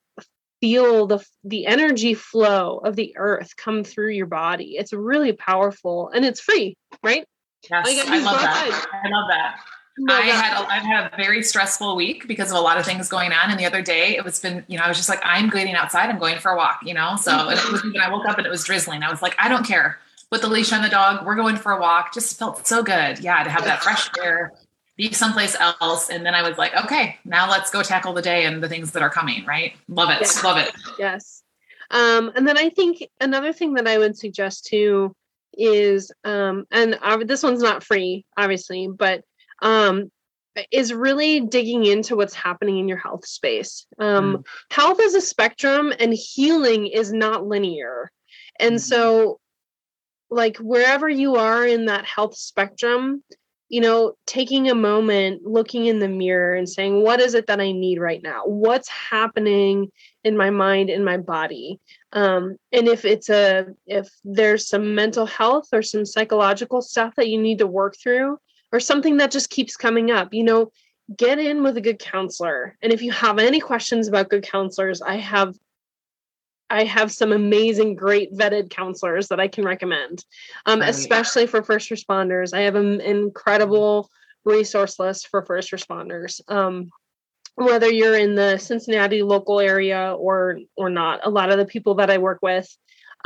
[0.60, 4.76] feel the the energy flow of the earth come through your body.
[4.76, 7.26] It's really powerful and it's free, right?
[7.70, 8.86] Yes, I love that.
[9.04, 9.60] I love that.
[10.04, 12.84] No, I had a, I've had a very stressful week because of a lot of
[12.84, 13.50] things going on.
[13.50, 15.74] And the other day, it was been you know I was just like I'm getting
[15.76, 16.10] outside.
[16.10, 16.80] I'm going for a walk.
[16.84, 19.04] You know, so and it was when I woke up and it was drizzling.
[19.04, 20.00] I was like I don't care.
[20.28, 21.24] Put the leash on the dog.
[21.24, 22.12] We're going for a walk.
[22.12, 23.20] Just felt so good.
[23.20, 24.52] Yeah, to have that fresh air,
[24.96, 28.44] be someplace else, and then I was like, okay, now let's go tackle the day
[28.44, 29.44] and the things that are coming.
[29.46, 29.74] Right?
[29.88, 30.18] Love it.
[30.20, 30.42] Yes.
[30.42, 30.72] Love it.
[30.98, 31.44] Yes.
[31.92, 35.14] Um, and then I think another thing that I would suggest too
[35.56, 39.22] is, um, and uh, this one's not free, obviously, but
[39.62, 40.10] um,
[40.70, 43.86] is really digging into what's happening in your health space.
[43.98, 44.46] Um, mm.
[44.70, 48.10] Health is a spectrum, and healing is not linear.
[48.60, 48.80] And mm.
[48.80, 49.40] so,
[50.30, 53.22] like, wherever you are in that health spectrum,
[53.68, 57.60] you know, taking a moment, looking in the mirror, and saying, What is it that
[57.60, 58.42] I need right now?
[58.44, 59.90] What's happening
[60.24, 61.80] in my mind, in my body?
[62.12, 67.30] Um, and if it's a, if there's some mental health or some psychological stuff that
[67.30, 68.36] you need to work through,
[68.72, 70.72] or something that just keeps coming up, you know,
[71.16, 72.76] get in with a good counselor.
[72.82, 75.54] And if you have any questions about good counselors, I have
[76.70, 80.24] I have some amazing, great vetted counselors that I can recommend,
[80.64, 80.88] um, right.
[80.88, 82.54] especially for first responders.
[82.54, 84.08] I have an incredible
[84.46, 86.40] resource list for first responders.
[86.48, 86.90] Um,
[87.56, 91.96] whether you're in the Cincinnati local area or or not, a lot of the people
[91.96, 92.74] that I work with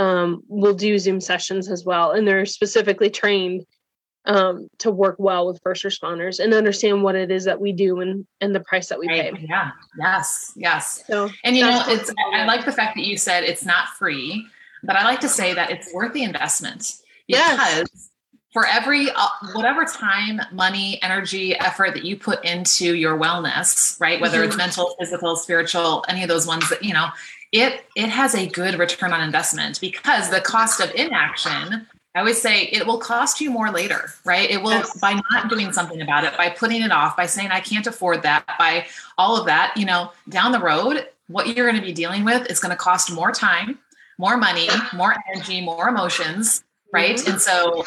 [0.01, 3.65] um, will do Zoom sessions as well, and they're specifically trained
[4.27, 8.01] um, to work well with first responders and understand what it is that we do
[8.01, 9.35] and and the price that we right.
[9.35, 9.47] pay.
[9.49, 9.71] Yeah.
[9.99, 10.53] Yes.
[10.57, 11.05] Yes.
[11.07, 14.47] So, and you know, it's I like the fact that you said it's not free,
[14.83, 16.95] but I like to say that it's worth the investment
[17.27, 18.11] because yes.
[18.53, 24.21] for every uh, whatever time, money, energy, effort that you put into your wellness, right?
[24.21, 24.49] Whether mm-hmm.
[24.49, 27.09] it's mental, physical, spiritual, any of those ones that you know,
[27.53, 31.87] it it has a good return on investment because the cost of inaction
[32.17, 34.51] I always say it will cost you more later, right?
[34.51, 34.99] It will yes.
[34.99, 38.23] by not doing something about it, by putting it off, by saying I can't afford
[38.23, 38.87] that, by
[39.19, 42.51] all of that, you know, down the road, what you're going to be dealing with
[42.51, 43.79] is going to cost more time,
[44.17, 47.17] more money, more energy, more emotions, right?
[47.17, 47.33] Mm-hmm.
[47.33, 47.83] And so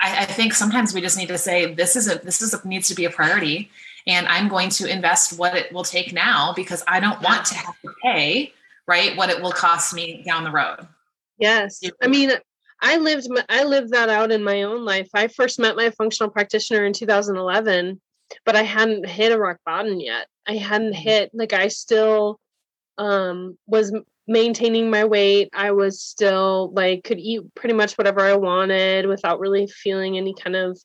[0.00, 2.66] I, I, think sometimes we just need to say this is a this is a,
[2.66, 3.70] needs to be a priority,
[4.04, 7.54] and I'm going to invest what it will take now because I don't want to
[7.54, 8.52] have to pay
[8.88, 10.88] right what it will cost me down the road.
[11.38, 12.32] Yes, I mean
[12.84, 15.08] I lived I lived that out in my own life.
[15.14, 17.98] I first met my functional practitioner in 2011,
[18.44, 20.26] but I hadn't hit a rock bottom yet.
[20.46, 21.08] I hadn't mm-hmm.
[21.08, 22.38] hit like I still
[22.98, 23.90] um was
[24.28, 25.48] maintaining my weight.
[25.54, 30.34] I was still like could eat pretty much whatever I wanted without really feeling any
[30.34, 30.78] kind of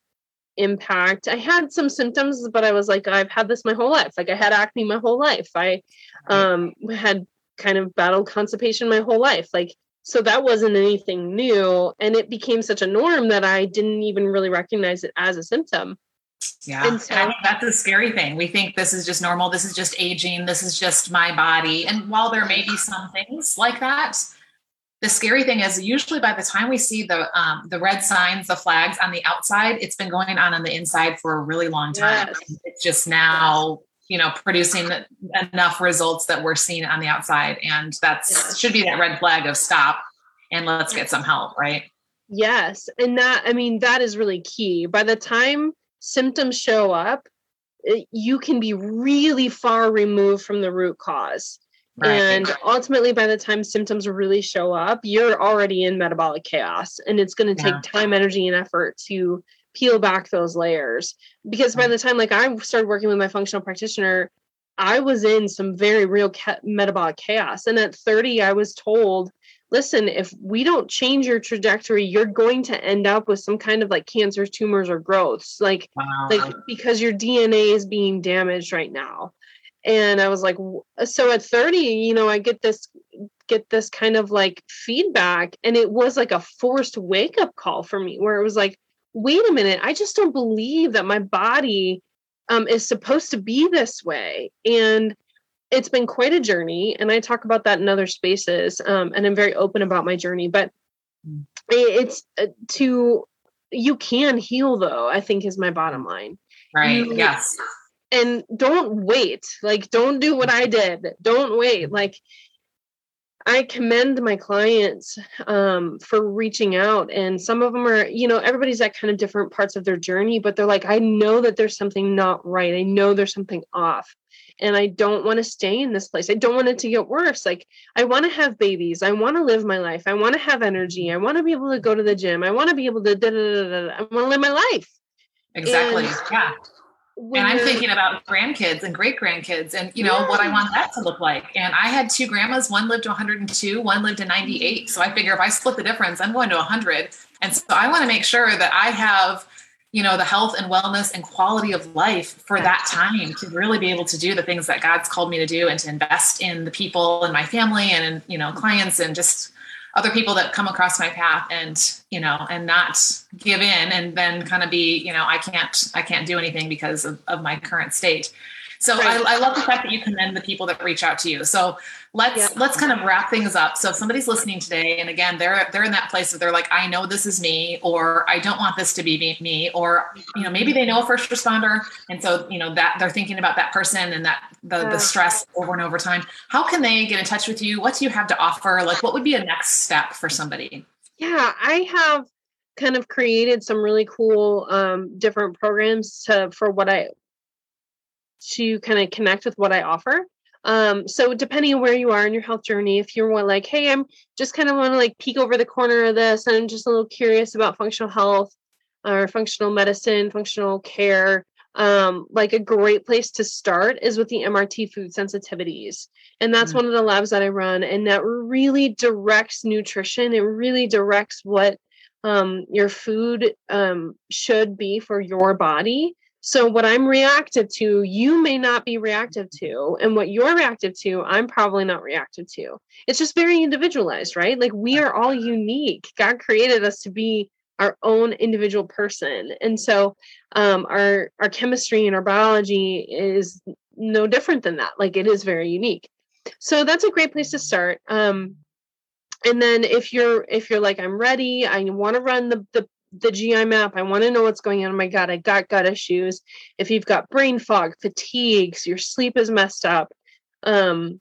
[0.56, 1.28] impact.
[1.28, 4.14] I had some symptoms, but I was like I've had this my whole life.
[4.18, 5.50] Like I had acne my whole life.
[5.54, 5.82] I
[6.30, 9.50] um had kind of battled constipation my whole life.
[9.54, 14.04] Like so that wasn't anything new and it became such a norm that i didn't
[14.04, 15.98] even really recognize it as a symptom.
[16.64, 16.88] Yeah.
[16.88, 18.38] And so, and that's a scary thing.
[18.38, 21.86] We think this is just normal this is just aging this is just my body.
[21.86, 24.18] And while there may be some things like that
[25.02, 28.48] the scary thing is usually by the time we see the um, the red signs
[28.48, 31.68] the flags on the outside it's been going on on the inside for a really
[31.68, 32.28] long time.
[32.28, 32.60] Yes.
[32.66, 34.90] it's just now you know producing
[35.54, 38.54] enough results that we're seeing on the outside and that's yeah.
[38.56, 40.04] should be that red flag of stop
[40.52, 41.84] and let's get some help right
[42.28, 47.30] yes and that i mean that is really key by the time symptoms show up
[47.84, 51.60] it, you can be really far removed from the root cause
[51.98, 52.10] right.
[52.10, 57.20] and ultimately by the time symptoms really show up you're already in metabolic chaos and
[57.20, 57.82] it's going to take yeah.
[57.84, 59.44] time energy and effort to
[59.74, 61.16] peel back those layers.
[61.48, 61.90] Because by mm.
[61.90, 64.32] the time like i started working with my functional practitioner
[64.78, 67.68] i was in some very real ca- metabolic chaos.
[67.68, 69.32] And at 30 i was told
[69.72, 73.84] listen if we don't change your trajectory you're going to end up with some kind
[73.84, 75.60] of like cancer tumors or growths.
[75.62, 76.28] Like wow.
[76.30, 79.34] like because your dna is being damaged right now.
[79.86, 80.58] And i was like
[81.06, 82.90] so at 30 you know i get this
[83.50, 87.84] get this kind of like feedback and it was like a forced wake up call
[87.84, 88.80] for me where it was like
[89.14, 92.02] wait a minute, I just don't believe that my body
[92.50, 94.52] um, is supposed to be this way.
[94.66, 95.16] And
[95.72, 96.96] it's been quite a journey.
[97.00, 98.82] And I talk about that in other spaces.
[98.86, 100.48] Um, and I'm very open about my journey.
[100.48, 100.72] But
[101.28, 101.46] mm.
[101.70, 103.26] it's uh, to,
[103.72, 106.40] you can heal though, I think is my bottom line.
[106.74, 106.92] Right.
[106.98, 107.56] You, yes.
[108.12, 109.46] And don't wait.
[109.62, 111.06] Like, don't do what I did.
[111.22, 111.92] Don't wait.
[111.92, 112.16] Like,
[113.46, 117.12] I commend my clients um, for reaching out.
[117.12, 119.98] And some of them are, you know, everybody's at kind of different parts of their
[119.98, 122.74] journey, but they're like, I know that there's something not right.
[122.74, 124.14] I know there's something off.
[124.62, 126.30] And I don't want to stay in this place.
[126.30, 127.46] I don't want it to get worse.
[127.46, 129.02] Like, I want to have babies.
[129.02, 130.04] I want to live my life.
[130.06, 131.12] I want to have energy.
[131.12, 132.44] I want to be able to go to the gym.
[132.44, 134.90] I want to be able to, da, da, da, I want to live my life.
[135.56, 136.06] Exactly.
[136.06, 136.52] And, yeah
[137.20, 140.30] and I'm thinking about grandkids and great grandkids and you know yeah.
[140.30, 141.46] what I want that to look like.
[141.56, 144.90] And I had two grandmas, one lived to 102, one lived to 98.
[144.90, 147.10] So I figure if I split the difference, I'm going to 100.
[147.42, 149.46] And so I want to make sure that I have,
[149.92, 153.80] you know, the health and wellness and quality of life for that time to really
[153.80, 156.42] be able to do the things that God's called me to do and to invest
[156.42, 159.52] in the people and my family and, you know, clients and just
[159.96, 162.98] other people that come across my path and you know and not
[163.38, 166.70] give in and then kind of be you know i can't i can't do anything
[166.70, 168.32] because of, of my current state
[168.80, 169.22] so right.
[169.26, 171.44] I, I, love the fact that you commend the people that reach out to you.
[171.44, 171.78] So
[172.14, 172.60] let's yeah.
[172.60, 173.78] let's kind of wrap things up.
[173.78, 176.68] So if somebody's listening today, and again, they're they're in that place where they're like,
[176.72, 180.12] I know this is me, or I don't want this to be me, me, or
[180.36, 183.38] you know, maybe they know a first responder, and so you know that they're thinking
[183.38, 184.90] about that person and that the yeah.
[184.90, 186.24] the stress over and over time.
[186.50, 187.82] How can they get in touch with you?
[187.82, 188.82] What do you have to offer?
[188.86, 190.86] Like, what would be a next step for somebody?
[191.18, 192.26] Yeah, I have
[192.78, 197.10] kind of created some really cool um, different programs to for what I
[198.52, 200.26] to kind of connect with what I offer.
[200.64, 203.66] Um, so depending on where you are in your health journey, if you're more like,
[203.66, 204.06] hey, I'm
[204.38, 206.86] just kind of want to like peek over the corner of this and I'm just
[206.86, 208.54] a little curious about functional health
[209.06, 211.46] or functional medicine, functional care,
[211.76, 216.08] um, like a great place to start is with the MRT food sensitivities.
[216.42, 216.80] And that's mm-hmm.
[216.80, 217.84] one of the labs that I run.
[217.84, 220.34] And that really directs nutrition.
[220.34, 221.78] It really directs what
[222.24, 226.16] um, your food um, should be for your body.
[226.42, 229.98] So, what I'm reactive to, you may not be reactive to.
[230.02, 232.78] And what you're reactive to, I'm probably not reactive to.
[233.08, 234.60] It's just very individualized, right?
[234.60, 236.08] Like we are all unique.
[236.18, 239.52] God created us to be our own individual person.
[239.62, 240.16] And so
[240.54, 243.62] um, our our chemistry and our biology is
[243.96, 244.92] no different than that.
[245.00, 246.10] Like it is very unique.
[246.60, 248.02] So that's a great place to start.
[248.08, 248.56] Um,
[249.46, 252.88] and then if you're if you're like I'm ready, I want to run the the
[253.18, 253.94] the GI map.
[253.96, 254.92] I want to know what's going on.
[254.92, 256.42] Oh my God, I got gut issues.
[256.78, 260.12] If you've got brain fog, fatigues, your sleep is messed up,
[260.64, 261.20] um,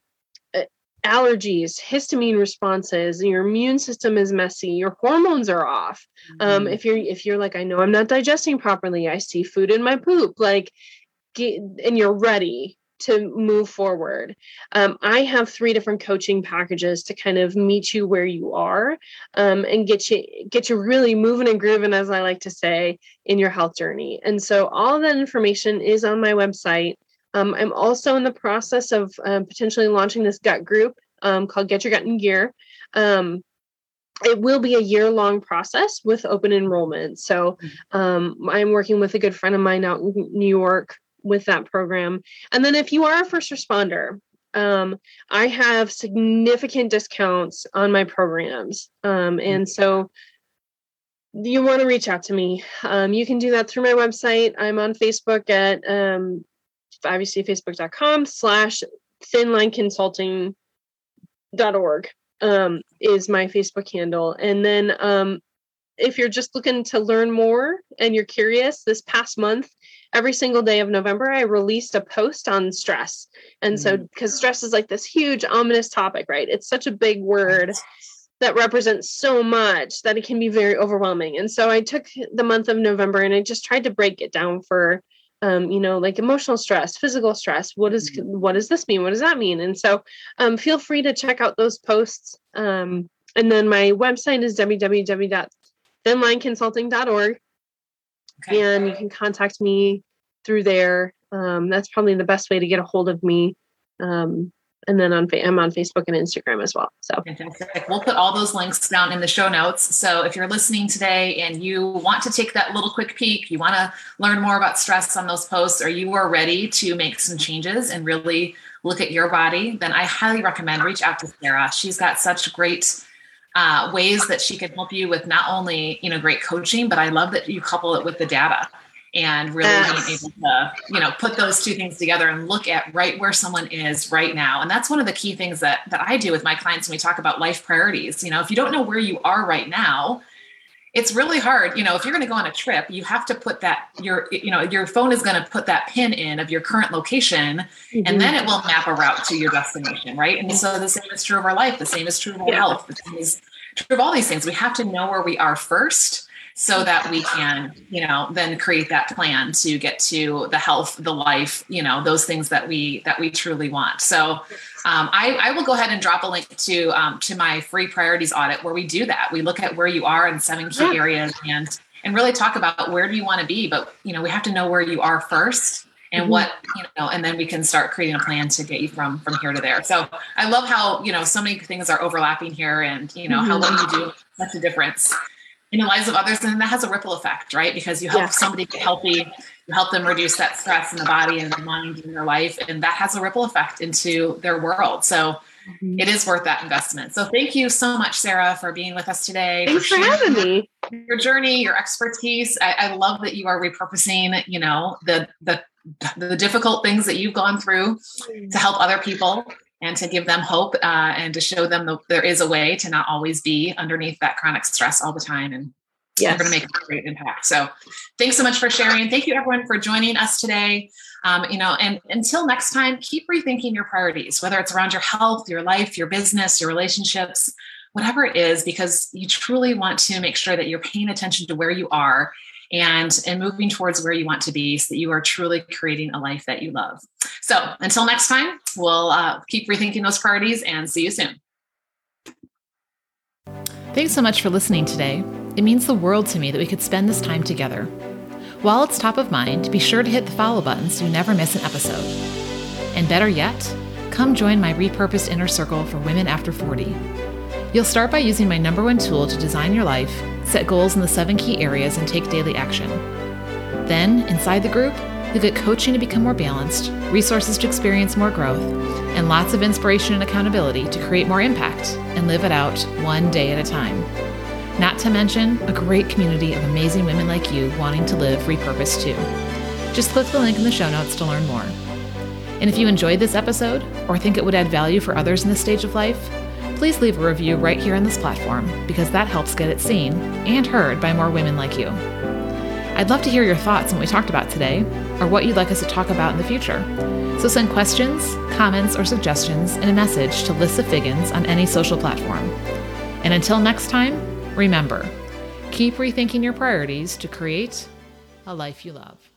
[1.05, 6.07] allergies, histamine responses, your immune system is messy, your hormones are off.
[6.41, 6.67] Um, mm-hmm.
[6.67, 9.71] Um, if you're if you're like, I know I'm not digesting properly, I see food
[9.71, 10.73] in my poop, like,
[11.35, 14.37] get, and you're ready to move forward.
[14.73, 18.99] Um, I have three different coaching packages to kind of meet you where you are
[19.35, 22.99] um, and get you get you really moving and grooving, as I like to say,
[23.25, 24.21] in your health journey.
[24.25, 26.95] And so all that information is on my website.
[27.35, 31.69] Um, I'm also in the process of um, potentially launching this gut group um, called
[31.69, 32.53] Get Your Gut in Gear.
[32.95, 33.43] Um,
[34.25, 37.19] it will be a year long process with open enrollment.
[37.19, 37.59] So
[37.93, 41.65] um, I'm working with a good friend of mine out in New York with that
[41.67, 42.23] program.
[42.53, 44.21] And then if you are a first responder,
[44.55, 44.99] um,
[45.31, 48.91] I have significant discounts on my programs.
[49.05, 49.65] Um, and mm-hmm.
[49.65, 50.11] so
[51.35, 52.65] you want to reach out to me.
[52.83, 54.55] Um, you can do that through my website.
[54.59, 56.45] I'm on Facebook at um,
[57.05, 58.83] obviously facebook.com slash
[59.35, 62.09] thinlineconsulting.org
[62.41, 64.33] um, is my Facebook handle.
[64.33, 65.41] And then um,
[65.97, 69.71] if you're just looking to learn more and you're curious, this past month,
[70.13, 73.29] every single day of November, I released a post on stress.
[73.63, 73.83] And mm-hmm.
[73.83, 76.49] so, because stress is like this huge, ominous topic, right?
[76.49, 77.73] It's such a big word
[78.41, 81.39] that represents so much that it can be very overwhelming.
[81.39, 84.33] And so, I took the month of November and I just tried to break it
[84.33, 85.03] down for
[85.41, 87.77] um, you know, like emotional stress, physical stress.
[87.77, 88.41] What is mm-hmm.
[88.41, 89.03] what does this mean?
[89.03, 89.61] What does that mean?
[89.61, 90.03] And so,
[90.39, 92.37] um, feel free to check out those posts.
[92.55, 97.41] Um, and then my website is www.thinlineconsulting.org,
[98.47, 98.63] okay.
[98.63, 100.03] and you can contact me
[100.45, 101.15] through there.
[101.33, 103.55] Um, that's probably the best way to get a hold of me.
[104.01, 104.53] Um,
[104.87, 106.89] and then on I'm on Facebook and Instagram as well.
[107.01, 107.85] So fantastic.
[107.89, 109.95] We'll put all those links down in the show notes.
[109.95, 113.59] So if you're listening today and you want to take that little quick peek, you
[113.59, 117.21] want to learn more about stress on those posts, or you are ready to make
[117.21, 121.27] some changes and really look at your body, then I highly recommend reach out to
[121.43, 121.71] Sarah.
[121.73, 123.05] She's got such great
[123.55, 126.99] uh, ways that she can help you with not only you know great coaching, but
[126.99, 128.69] I love that you couple it with the data
[129.15, 130.07] and really yes.
[130.07, 133.33] being able to you know put those two things together and look at right where
[133.33, 136.31] someone is right now and that's one of the key things that that i do
[136.31, 138.83] with my clients when we talk about life priorities you know if you don't know
[138.83, 140.21] where you are right now
[140.95, 143.27] it's really hard you know if you're going to go on a trip you have
[143.27, 146.39] to put that your you know your phone is going to put that pin in
[146.39, 148.03] of your current location mm-hmm.
[148.07, 151.11] and then it will map a route to your destination right and so the same
[151.13, 152.57] is true of our life the same is true of our yeah.
[152.57, 153.41] health the same is
[153.75, 156.28] true of all these things we have to know where we are first
[156.59, 160.97] so that we can you know then create that plan to get to the health
[160.99, 164.01] the life you know those things that we that we truly want.
[164.01, 164.33] So
[164.85, 167.87] um, I, I, will go ahead and drop a link to um, to my free
[167.87, 169.31] priorities audit where we do that.
[169.33, 171.69] We look at where you are in seven key areas and
[172.03, 174.43] and really talk about where do you want to be but you know we have
[174.43, 176.33] to know where you are first and mm-hmm.
[176.33, 179.21] what you know and then we can start creating a plan to get you from
[179.21, 179.81] from here to there.
[179.85, 183.39] So i love how you know so many things are overlapping here and you know
[183.39, 183.51] mm-hmm.
[183.51, 185.15] how what you do such a difference
[185.71, 187.75] in the lives of others and that has a ripple effect right?
[187.75, 189.27] Because you help somebody get healthy
[189.69, 192.59] you help them reduce that stress in the body and the mind in their life
[192.69, 195.05] and that has a ripple effect into their world.
[195.05, 195.37] So
[195.69, 196.01] mm-hmm.
[196.01, 197.15] it is worth that investment.
[197.15, 200.33] So thank you so much sarah for being with us today thanks for, for having
[200.33, 200.71] me.
[201.07, 202.57] your journey your expertise.
[202.61, 205.63] I, I love that you are repurposing you know the the
[206.17, 207.99] the difficult things that you've gone through
[208.51, 209.45] to help other people
[209.81, 212.77] and to give them hope uh, and to show them that there is a way
[212.77, 215.73] to not always be underneath that chronic stress all the time and
[216.19, 216.33] yes.
[216.33, 217.47] we're going to make a great impact.
[217.47, 217.69] So
[218.19, 219.09] thanks so much for sharing.
[219.09, 220.91] Thank you everyone for joining us today.
[221.25, 225.03] Um, you know and until next time keep rethinking your priorities whether it's around your
[225.03, 227.53] health your life your business your relationships
[227.93, 231.57] whatever it is because you truly want to make sure that you're paying attention to
[231.57, 232.33] where you are
[232.71, 236.13] and and moving towards where you want to be so that you are truly creating
[236.13, 237.01] a life that you love
[237.49, 241.41] so until next time we'll uh, keep rethinking those priorities and see you soon.
[243.95, 245.25] Thanks so much for listening today.
[245.57, 247.85] It means the world to me that we could spend this time together.
[248.63, 251.35] While it's top of mind be sure to hit the follow button so you never
[251.35, 252.05] miss an episode.
[252.95, 253.75] And better yet
[254.11, 256.95] come join my repurposed inner circle for women after 40
[257.75, 261.03] You'll start by using my number one tool to design your life, set goals in
[261.03, 262.89] the seven key areas, and take daily action.
[263.87, 264.95] Then, inside the group,
[265.33, 268.61] you'll get coaching to become more balanced, resources to experience more growth,
[269.17, 273.31] and lots of inspiration and accountability to create more impact and live it out one
[273.31, 274.01] day at a time.
[274.79, 279.03] Not to mention a great community of amazing women like you wanting to live repurposed
[279.03, 279.15] too.
[279.93, 281.65] Just click the link in the show notes to learn more.
[282.61, 285.49] And if you enjoyed this episode or think it would add value for others in
[285.49, 286.31] this stage of life,
[286.77, 290.13] please leave a review right here on this platform because that helps get it seen
[290.47, 292.18] and heard by more women like you.
[292.99, 294.81] I'd love to hear your thoughts on what we talked about today
[295.21, 296.83] or what you'd like us to talk about in the future.
[297.39, 301.97] So send questions, comments, or suggestions in a message to Lissa Figgins on any social
[301.97, 302.51] platform.
[303.23, 305.09] And until next time, remember
[305.71, 307.87] keep rethinking your priorities to create
[308.49, 309.28] a life you love.